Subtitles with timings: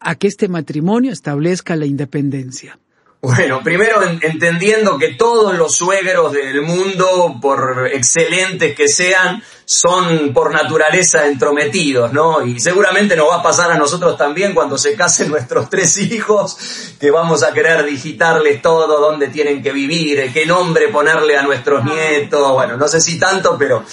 [0.00, 2.80] a que este matrimonio establezca la independencia?
[3.20, 10.52] Bueno, primero entendiendo que todos los suegros del mundo, por excelentes que sean, son por
[10.52, 12.46] naturaleza entrometidos, ¿no?
[12.46, 16.56] Y seguramente nos va a pasar a nosotros también cuando se casen nuestros tres hijos,
[17.00, 21.84] que vamos a querer digitarles todo, dónde tienen que vivir, qué nombre ponerle a nuestros
[21.84, 23.84] nietos, bueno, no sé si tanto, pero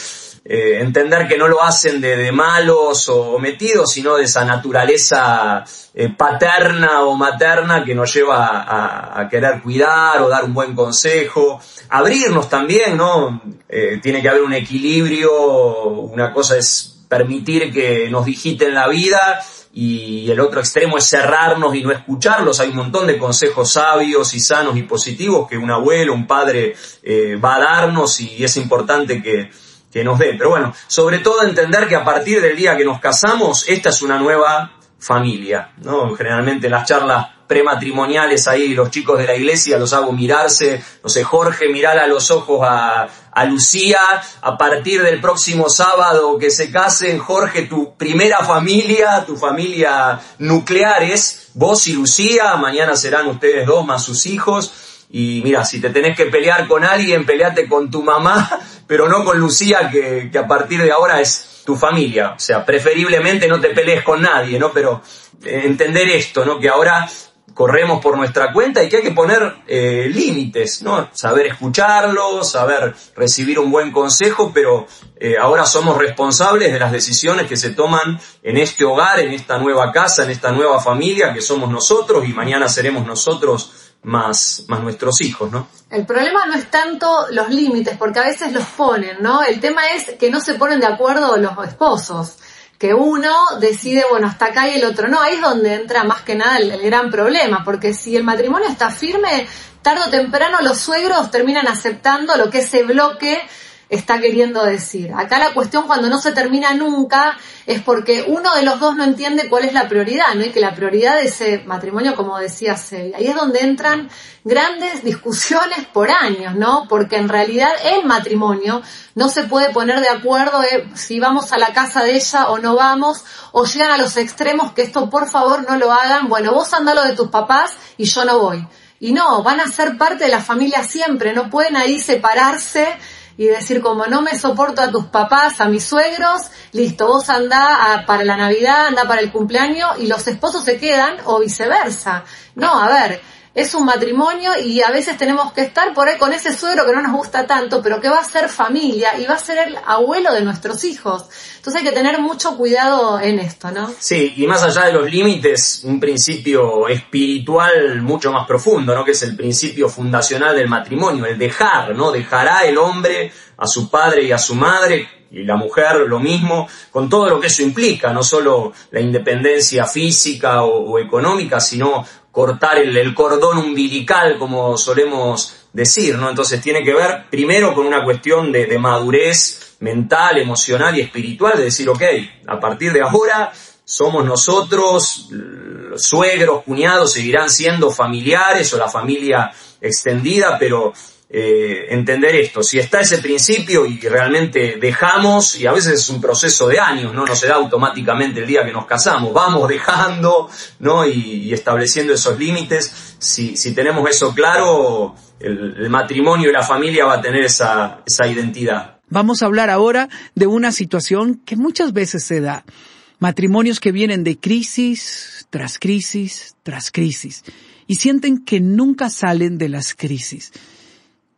[0.48, 6.10] eh, entender que no lo hacen de, malos o metidos, sino de esa naturaleza eh,
[6.10, 12.48] paterna o materna que nos lleva a, querer cuidar o dar un buen consejo, abrirnos
[12.48, 13.42] también, ¿no?
[13.68, 19.44] Eh, tiene que haber un equilibrio, una cosa es permitir que nos digiten la vida
[19.74, 22.60] y el otro extremo es cerrarnos y no escucharlos.
[22.60, 26.76] Hay un montón de consejos sabios y sanos y positivos que un abuelo, un padre
[27.44, 29.50] va a darnos y es importante que,
[29.96, 30.36] que nos dé.
[30.38, 34.02] Pero bueno, sobre todo entender que a partir del día que nos casamos, esta es
[34.02, 36.14] una nueva familia, ¿no?
[36.18, 41.24] Generalmente las charlas prematrimoniales ahí los chicos de la iglesia los hago mirarse, no sé,
[41.24, 44.00] Jorge, mirar a los ojos a, a Lucía,
[44.42, 51.04] a partir del próximo sábado que se casen, Jorge, tu primera familia, tu familia nuclear
[51.04, 54.74] es vos y Lucía, mañana serán ustedes dos más sus hijos,
[55.18, 58.50] y mira, si te tenés que pelear con alguien, peleate con tu mamá,
[58.86, 62.34] pero no con Lucía, que, a partir de ahora es tu familia.
[62.36, 64.74] O sea, preferiblemente no te pelees con nadie, ¿no?
[64.74, 65.02] Pero
[65.42, 66.60] eh, entender esto, ¿no?
[66.60, 67.08] Que ahora
[67.54, 71.08] corremos por nuestra cuenta y que hay que poner eh, límites, ¿no?
[71.14, 74.86] Saber escucharlo, saber recibir un buen consejo, pero
[75.18, 79.58] eh, ahora somos responsables de las decisiones que se toman en este hogar, en esta
[79.60, 83.72] nueva casa, en esta nueva familia que somos nosotros y mañana seremos nosotros
[84.06, 85.68] más, más nuestros hijos, ¿no?
[85.90, 89.44] El problema no es tanto los límites, porque a veces los ponen, ¿no?
[89.44, 92.38] El tema es que no se ponen de acuerdo los esposos,
[92.78, 95.22] que uno decide, bueno, hasta acá y el otro no.
[95.22, 98.92] Ahí es donde entra más que nada el, gran problema, porque si el matrimonio está
[98.92, 99.48] firme,
[99.82, 103.42] tarde o temprano los suegros terminan aceptando lo que ese bloque
[103.90, 105.14] está queriendo decir.
[105.14, 109.04] Acá la cuestión cuando no se termina nunca es porque uno de los dos no
[109.04, 110.44] entiende cuál es la prioridad, ¿no?
[110.44, 114.10] Y que la prioridad de ese matrimonio, como decía Celia, ahí es donde entran
[114.44, 116.88] grandes discusiones por años, ¿no?
[116.88, 118.82] Porque en realidad el matrimonio
[119.16, 120.62] no se puede poner de acuerdo
[120.94, 124.74] si vamos a la casa de ella o no vamos, o llegan a los extremos
[124.74, 128.26] que esto por favor no lo hagan, bueno, vos andalo de tus papás y yo
[128.26, 128.68] no voy.
[129.00, 132.88] Y no, van a ser parte de la familia siempre, no pueden ahí separarse
[133.38, 138.04] y decir como no me soporto a tus papás, a mis suegros, listo, vos anda
[138.08, 142.24] para la Navidad, anda para el cumpleaños y los esposos se quedan o viceversa.
[142.56, 143.22] No, a ver,
[143.56, 146.92] es un matrimonio y a veces tenemos que estar por ahí con ese suegro que
[146.92, 149.78] no nos gusta tanto, pero que va a ser familia y va a ser el
[149.88, 151.26] abuelo de nuestros hijos.
[151.56, 153.90] Entonces hay que tener mucho cuidado en esto, ¿no?
[153.98, 159.06] Sí, y más allá de los límites, un principio espiritual mucho más profundo, ¿no?
[159.06, 162.12] Que es el principio fundacional del matrimonio, el dejar, ¿no?
[162.12, 166.68] Dejará el hombre a su padre y a su madre y la mujer lo mismo,
[166.92, 172.06] con todo lo que eso implica, no solo la independencia física o, económica, sino
[172.36, 176.30] cortar el, cordón umbilical, como solemos decir, ¿no?
[176.30, 181.58] Entonces tiene que ver primero con una cuestión de, de madurez mental, emocional y espiritual,
[181.58, 182.02] de decir, ok,
[182.46, 183.54] a partir de ahora
[183.86, 185.30] somos nosotros,
[185.96, 190.92] suegros, cuñados, seguirán siendo familiares o la familia extendida, pero
[191.38, 192.64] eh, entender esto.
[192.64, 197.14] Si está ese principio y realmente dejamos, y a veces es un proceso de años,
[197.14, 197.26] ¿no?
[197.26, 200.50] No se da automáticamente el día que nos casamos, vamos dejando,
[200.80, 201.06] ¿no?
[201.06, 203.18] Y, estableciendo esos límites.
[203.20, 208.28] Si, si, tenemos eso claro, el, matrimonio y la familia va a tener esa, esa
[208.28, 209.00] identidad.
[209.10, 212.64] Vamos a hablar ahora de una situación que muchas veces se da.
[213.20, 217.44] Matrimonios que vienen de crisis tras crisis tras crisis
[217.88, 220.54] y sienten que nunca salen de las crisis.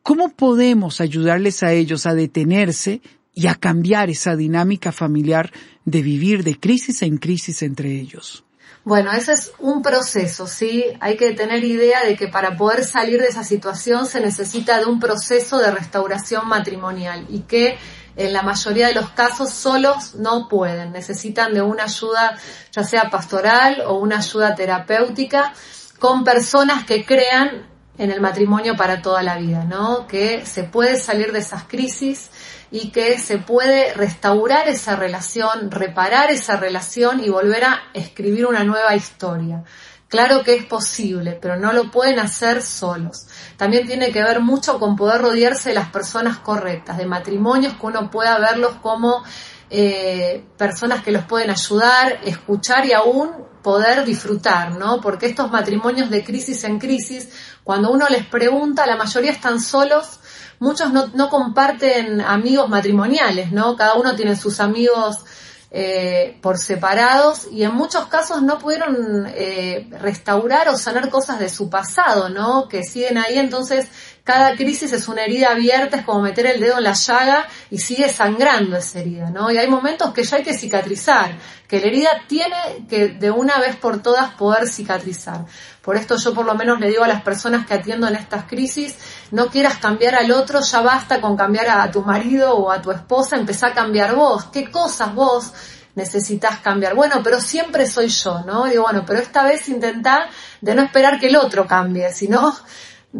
[0.08, 3.02] ¿Cómo podemos ayudarles a ellos a detenerse
[3.34, 5.52] y a cambiar esa dinámica familiar
[5.84, 8.46] de vivir de crisis en crisis entre ellos?
[8.86, 10.86] Bueno, ese es un proceso, ¿sí?
[11.02, 14.86] Hay que tener idea de que para poder salir de esa situación se necesita de
[14.86, 17.78] un proceso de restauración matrimonial y que
[18.16, 22.38] en la mayoría de los casos solos no pueden, necesitan de una ayuda
[22.72, 25.52] ya sea pastoral o una ayuda terapéutica
[26.00, 30.08] con personas que crean en el matrimonio para toda la vida, ¿no?
[30.08, 32.30] Que se puede salir de esas crisis
[32.70, 38.64] y que se puede restaurar esa relación, reparar esa relación y volver a escribir una
[38.64, 39.64] nueva historia.
[40.10, 43.28] Claro que es posible, pero no lo pueden hacer solos.
[43.58, 47.86] También tiene que ver mucho con poder rodearse de las personas correctas, de matrimonios que
[47.86, 49.24] uno pueda verlos como
[49.70, 53.32] eh, personas que los pueden ayudar, escuchar y aún
[53.62, 55.02] poder disfrutar, ¿no?
[55.02, 57.30] Porque estos matrimonios de crisis en crisis,
[57.64, 60.20] cuando uno les pregunta, la mayoría están solos,
[60.60, 63.76] muchos no, no comparten amigos matrimoniales, ¿no?
[63.76, 65.26] Cada uno tiene sus amigos
[65.70, 71.50] eh, por separados y en muchos casos no pudieron eh, restaurar o sanar cosas de
[71.50, 72.70] su pasado, ¿no?
[72.70, 73.90] Que siguen ahí, entonces
[74.28, 77.78] cada crisis es una herida abierta, es como meter el dedo en la llaga y
[77.78, 79.50] sigue sangrando esa herida, ¿no?
[79.50, 82.58] Y hay momentos que ya hay que cicatrizar, que la herida tiene
[82.90, 85.46] que de una vez por todas poder cicatrizar.
[85.82, 88.44] Por esto yo por lo menos le digo a las personas que atiendo en estas
[88.44, 88.98] crisis,
[89.32, 92.92] no quieras cambiar al otro, ya basta con cambiar a, tu marido o a tu
[92.92, 94.44] esposa, empezá a cambiar vos.
[94.52, 95.54] ¿Qué cosas vos
[95.96, 96.96] necesitas cambiar?
[96.96, 98.66] Bueno, pero siempre soy yo, ¿no?
[98.66, 100.28] Digo, bueno, pero esta vez intentá
[100.60, 102.54] de no esperar que el otro cambie, sino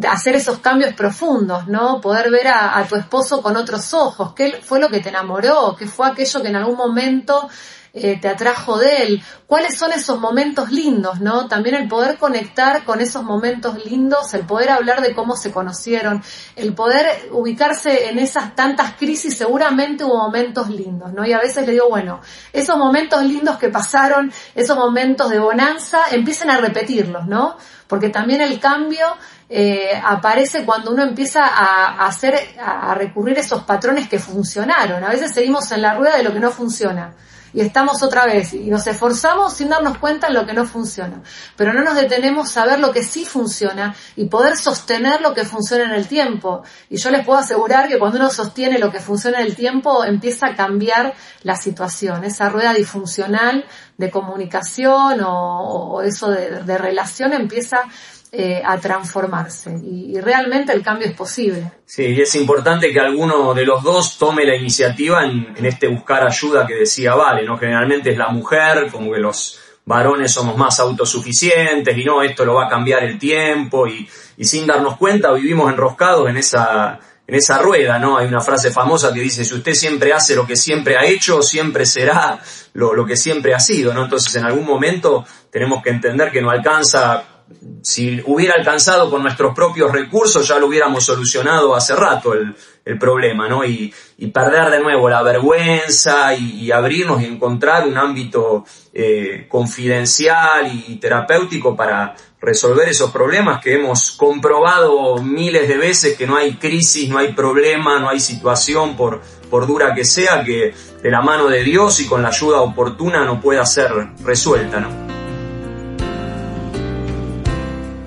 [0.08, 2.00] hacer esos cambios profundos, ¿no?
[2.00, 5.74] Poder ver a, a, tu esposo con otros ojos, qué fue lo que te enamoró,
[5.76, 7.48] qué fue aquello que en algún momento
[7.94, 11.48] eh, te atrajo de él, cuáles son esos momentos lindos, ¿no?
[11.48, 16.22] También el poder conectar con esos momentos lindos, el poder hablar de cómo se conocieron,
[16.54, 21.26] el poder ubicarse en esas tantas crisis, seguramente hubo momentos lindos, ¿no?
[21.26, 22.20] Y a veces le digo, bueno,
[22.52, 27.56] esos momentos lindos que pasaron, esos momentos de bonanza, empiecen a repetirlos, ¿no?
[27.86, 29.06] Porque también el cambio
[29.48, 35.02] eh, aparece cuando uno empieza a, hacer, a recurrir a esos patrones que funcionaron.
[35.02, 37.14] A veces seguimos en la rueda de lo que no funciona
[37.52, 41.22] y estamos otra vez y nos esforzamos sin darnos cuenta en lo que no funciona.
[41.56, 45.44] Pero no nos detenemos a ver lo que sí funciona y poder sostener lo que
[45.44, 46.62] funciona en el tiempo.
[46.90, 50.04] Y yo les puedo asegurar que cuando uno sostiene lo que funciona en el tiempo
[50.04, 52.24] empieza a cambiar la situación.
[52.24, 53.64] Esa rueda disfuncional
[53.96, 57.80] de comunicación o, eso de, de relación empieza
[58.30, 61.72] eh, a transformarse y, realmente el cambio es posible.
[61.86, 66.26] Sí, y es importante que alguno de los dos tome la iniciativa en, este buscar
[66.26, 67.56] ayuda que decía Vale, ¿no?
[67.56, 72.52] Generalmente es la mujer, como que los varones somos más autosuficientes y no, esto lo
[72.52, 74.06] va a cambiar el tiempo y,
[74.44, 78.18] sin darnos cuenta vivimos enroscados en esa, en esa rueda, ¿no?
[78.18, 81.40] Hay una frase famosa que dice, si usted siempre hace lo que siempre ha hecho,
[81.40, 82.38] siempre será
[82.74, 84.04] lo, lo que siempre ha sido, ¿no?
[84.04, 87.37] Entonces en algún momento tenemos que entender que no alcanza
[87.82, 92.54] si hubiera alcanzado con nuestros propios recursos, ya lo hubiéramos solucionado hace rato el,
[92.98, 93.66] problema, ¿no?
[93.66, 98.64] Y, y, perder de nuevo la vergüenza y, y abrirnos y encontrar un ámbito
[98.94, 106.26] eh, confidencial y terapéutico para resolver esos problemas que hemos comprobado miles de veces que
[106.26, 110.72] no hay crisis, no hay problema, no hay situación, por, por dura que sea, que
[111.02, 113.92] de la mano de Dios y con la ayuda oportuna no pueda ser
[114.24, 115.07] resuelta, ¿no?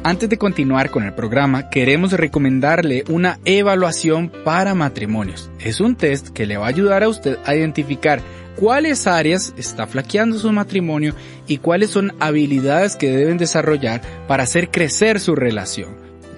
[0.03, 5.51] Antes de continuar con el programa, queremos recomendarle una evaluación para matrimonios.
[5.59, 8.19] Es un test que le va a ayudar a usted a identificar
[8.55, 11.13] cuáles áreas está flaqueando su matrimonio
[11.45, 16.10] y cuáles son habilidades que deben desarrollar para hacer crecer su relación.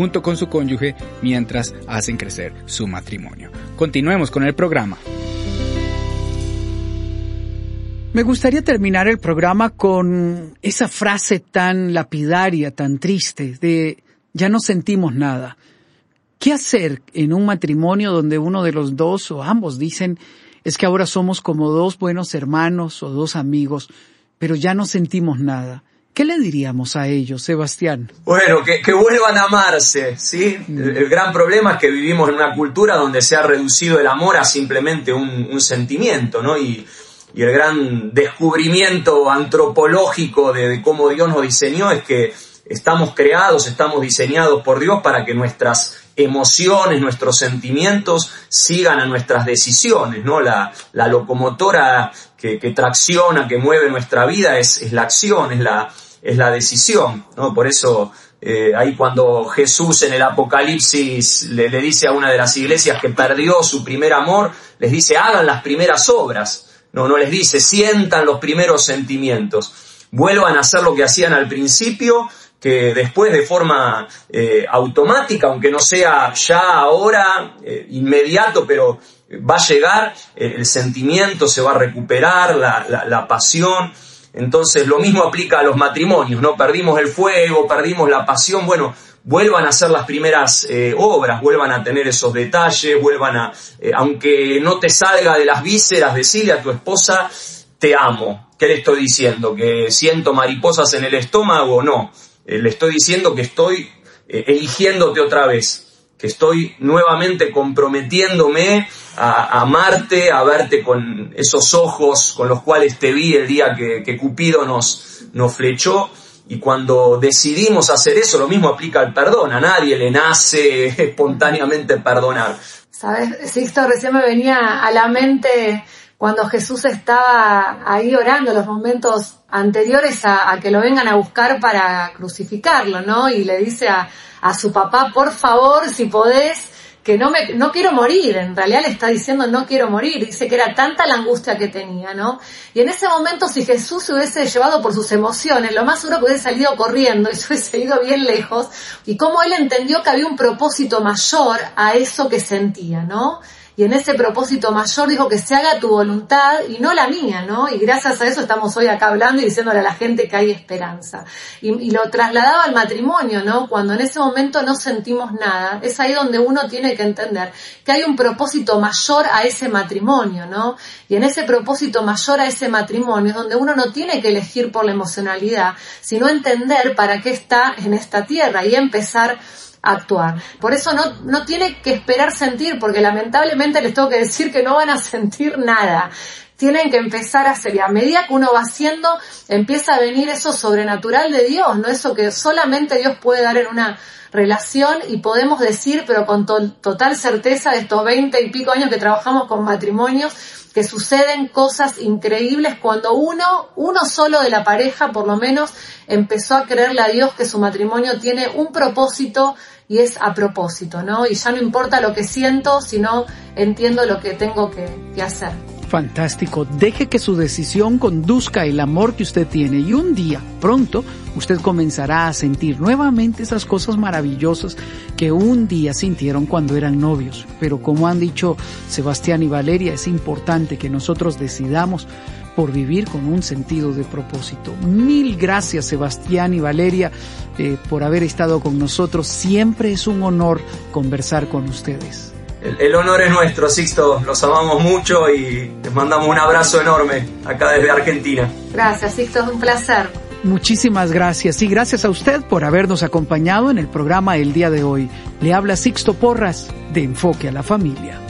[0.00, 3.50] junto con su cónyuge mientras hacen crecer su matrimonio.
[3.76, 4.96] Continuemos con el programa.
[8.14, 14.02] Me gustaría terminar el programa con esa frase tan lapidaria, tan triste, de
[14.32, 15.58] ya no sentimos nada.
[16.38, 20.18] ¿Qué hacer en un matrimonio donde uno de los dos o ambos dicen
[20.64, 23.90] es que ahora somos como dos buenos hermanos o dos amigos,
[24.38, 25.84] pero ya no sentimos nada?
[26.12, 28.10] ¿Qué le diríamos a ellos, Sebastián?
[28.24, 30.58] Bueno, que, que vuelvan a amarse, ¿sí?
[30.68, 34.36] El, gran problema es que vivimos en una cultura donde se ha reducido el amor
[34.36, 36.58] a simplemente un, un sentimiento, ¿no?
[36.58, 36.84] Y,
[37.32, 42.34] y, el gran descubrimiento antropológico de, de cómo Dios nos diseñó es que
[42.66, 49.44] estamos creados, estamos diseñados por Dios para que nuestras emociones, nuestros sentimientos sigan a nuestras
[49.44, 50.40] decisiones, ¿no?
[50.40, 55.60] La, la locomotora que, que, tracciona, que mueve nuestra vida es, es la acción, es
[55.60, 55.88] la,
[56.22, 57.54] es la decisión, ¿no?
[57.54, 62.38] Por eso eh, ahí cuando Jesús en el Apocalipsis le, le, dice a una de
[62.38, 67.18] las iglesias que perdió su primer amor, les dice hagan las primeras obras, no, no
[67.18, 69.72] les dice sientan los primeros sentimientos,
[70.10, 72.28] vuelvan a hacer lo que hacían al principio,
[72.60, 78.98] que después de forma eh, automática, aunque no sea ya ahora, eh, inmediato, pero
[79.48, 83.92] va a llegar, eh, el sentimiento se va a recuperar, la, la, la, pasión.
[84.34, 86.54] Entonces lo mismo aplica a los matrimonios, ¿no?
[86.54, 91.72] Perdimos el fuego, perdimos la pasión, bueno, vuelvan a hacer las primeras eh, obras, vuelvan
[91.72, 93.52] a tener esos detalles, vuelvan a,
[93.94, 97.30] aunque no te salga de las vísceras, decirle a tu esposa,
[97.78, 98.50] te amo.
[98.58, 99.54] ¿Qué le estoy diciendo?
[99.54, 101.82] ¿Que siento mariposas en el estómago?
[101.82, 102.10] No
[102.50, 103.88] eh, le estoy diciendo que estoy
[104.28, 105.86] eh, eligiéndote otra vez,
[106.18, 113.12] que estoy nuevamente comprometiéndome a, amarte, a verte con esos ojos con los cuales te
[113.12, 116.10] vi el día que, Cupido nos, nos flechó.
[116.48, 119.52] Y cuando decidimos hacer eso, lo mismo aplica al perdón.
[119.52, 122.58] A nadie le nace espontáneamente perdonar.
[122.90, 125.84] Sabes, Sixto, recién me venía a la mente
[126.20, 132.12] cuando Jesús estaba ahí orando, los momentos anteriores a, que lo vengan a buscar para
[132.14, 133.30] crucificarlo, ¿no?
[133.30, 134.06] Y le dice a,
[134.42, 136.68] a su papá, por favor, si podés,
[137.02, 140.46] que no me, no quiero morir, en realidad le está diciendo no quiero morir, dice
[140.46, 142.38] que era tanta la angustia que tenía, ¿no?
[142.74, 146.18] Y en ese momento si Jesús se hubiese llevado por sus emociones, lo más seguro
[146.18, 148.66] que hubiese salido corriendo y se hubiese ido bien lejos,
[149.06, 153.40] y cómo él entendió que había un propósito mayor a eso que sentía, ¿no?
[153.76, 157.42] Y en ese propósito mayor dijo que se haga tu voluntad y no la mía,
[157.42, 157.68] ¿no?
[157.68, 160.50] Y gracias a eso estamos hoy acá hablando y diciéndole a la gente que hay
[160.50, 161.24] esperanza.
[161.60, 163.68] Y, y, lo trasladaba al matrimonio, ¿no?
[163.68, 167.52] Cuando en ese momento no sentimos nada, es ahí donde uno tiene que entender
[167.84, 170.76] que hay un propósito mayor a ese matrimonio, ¿no?
[171.08, 174.72] Y en ese propósito mayor a ese matrimonio es donde uno no tiene que elegir
[174.72, 179.38] por la emocionalidad, sino entender para qué está en esta tierra y empezar
[179.82, 180.36] actuar.
[180.60, 184.62] Por eso no, no tiene que esperar sentir, porque lamentablemente les tengo que decir que
[184.62, 186.10] no van a sentir nada.
[186.60, 187.74] Tienen que empezar a hacer.
[187.74, 189.08] Y a medida que uno va haciendo,
[189.48, 191.88] empieza a venir eso sobrenatural de Dios, ¿no?
[191.88, 193.98] Eso que solamente Dios puede dar en una
[194.30, 198.98] relación y podemos decir, pero con total certeza de estos veinte y pico años que
[198.98, 200.34] trabajamos con matrimonios,
[200.74, 205.72] que suceden cosas increíbles cuando uno, uno solo de la pareja por lo menos,
[206.08, 209.56] empezó a creerle a Dios que su matrimonio tiene un propósito
[209.88, 211.26] y es a propósito, ¿no?
[211.26, 213.24] Y ya no importa lo que siento, sino
[213.56, 215.79] entiendo lo que tengo que, que hacer.
[215.90, 216.64] Fantástico.
[216.64, 221.04] Deje que su decisión conduzca el amor que usted tiene y un día, pronto,
[221.34, 224.76] usted comenzará a sentir nuevamente esas cosas maravillosas
[225.16, 227.44] que un día sintieron cuando eran novios.
[227.58, 228.56] Pero como han dicho
[228.88, 232.06] Sebastián y Valeria, es importante que nosotros decidamos
[232.54, 234.72] por vivir con un sentido de propósito.
[234.86, 237.10] Mil gracias Sebastián y Valeria
[237.58, 239.26] eh, por haber estado con nosotros.
[239.26, 240.60] Siempre es un honor
[240.92, 242.29] conversar con ustedes.
[242.62, 244.20] El, honor es nuestro, Sixto.
[244.24, 248.50] Los amamos mucho y les mandamos un abrazo enorme acá desde Argentina.
[248.72, 250.10] Gracias, Sixto, es un placer.
[250.42, 254.82] Muchísimas gracias y gracias a usted por habernos acompañado en el programa el día de
[254.82, 255.10] hoy.
[255.40, 258.29] Le habla Sixto Porras de Enfoque a la Familia.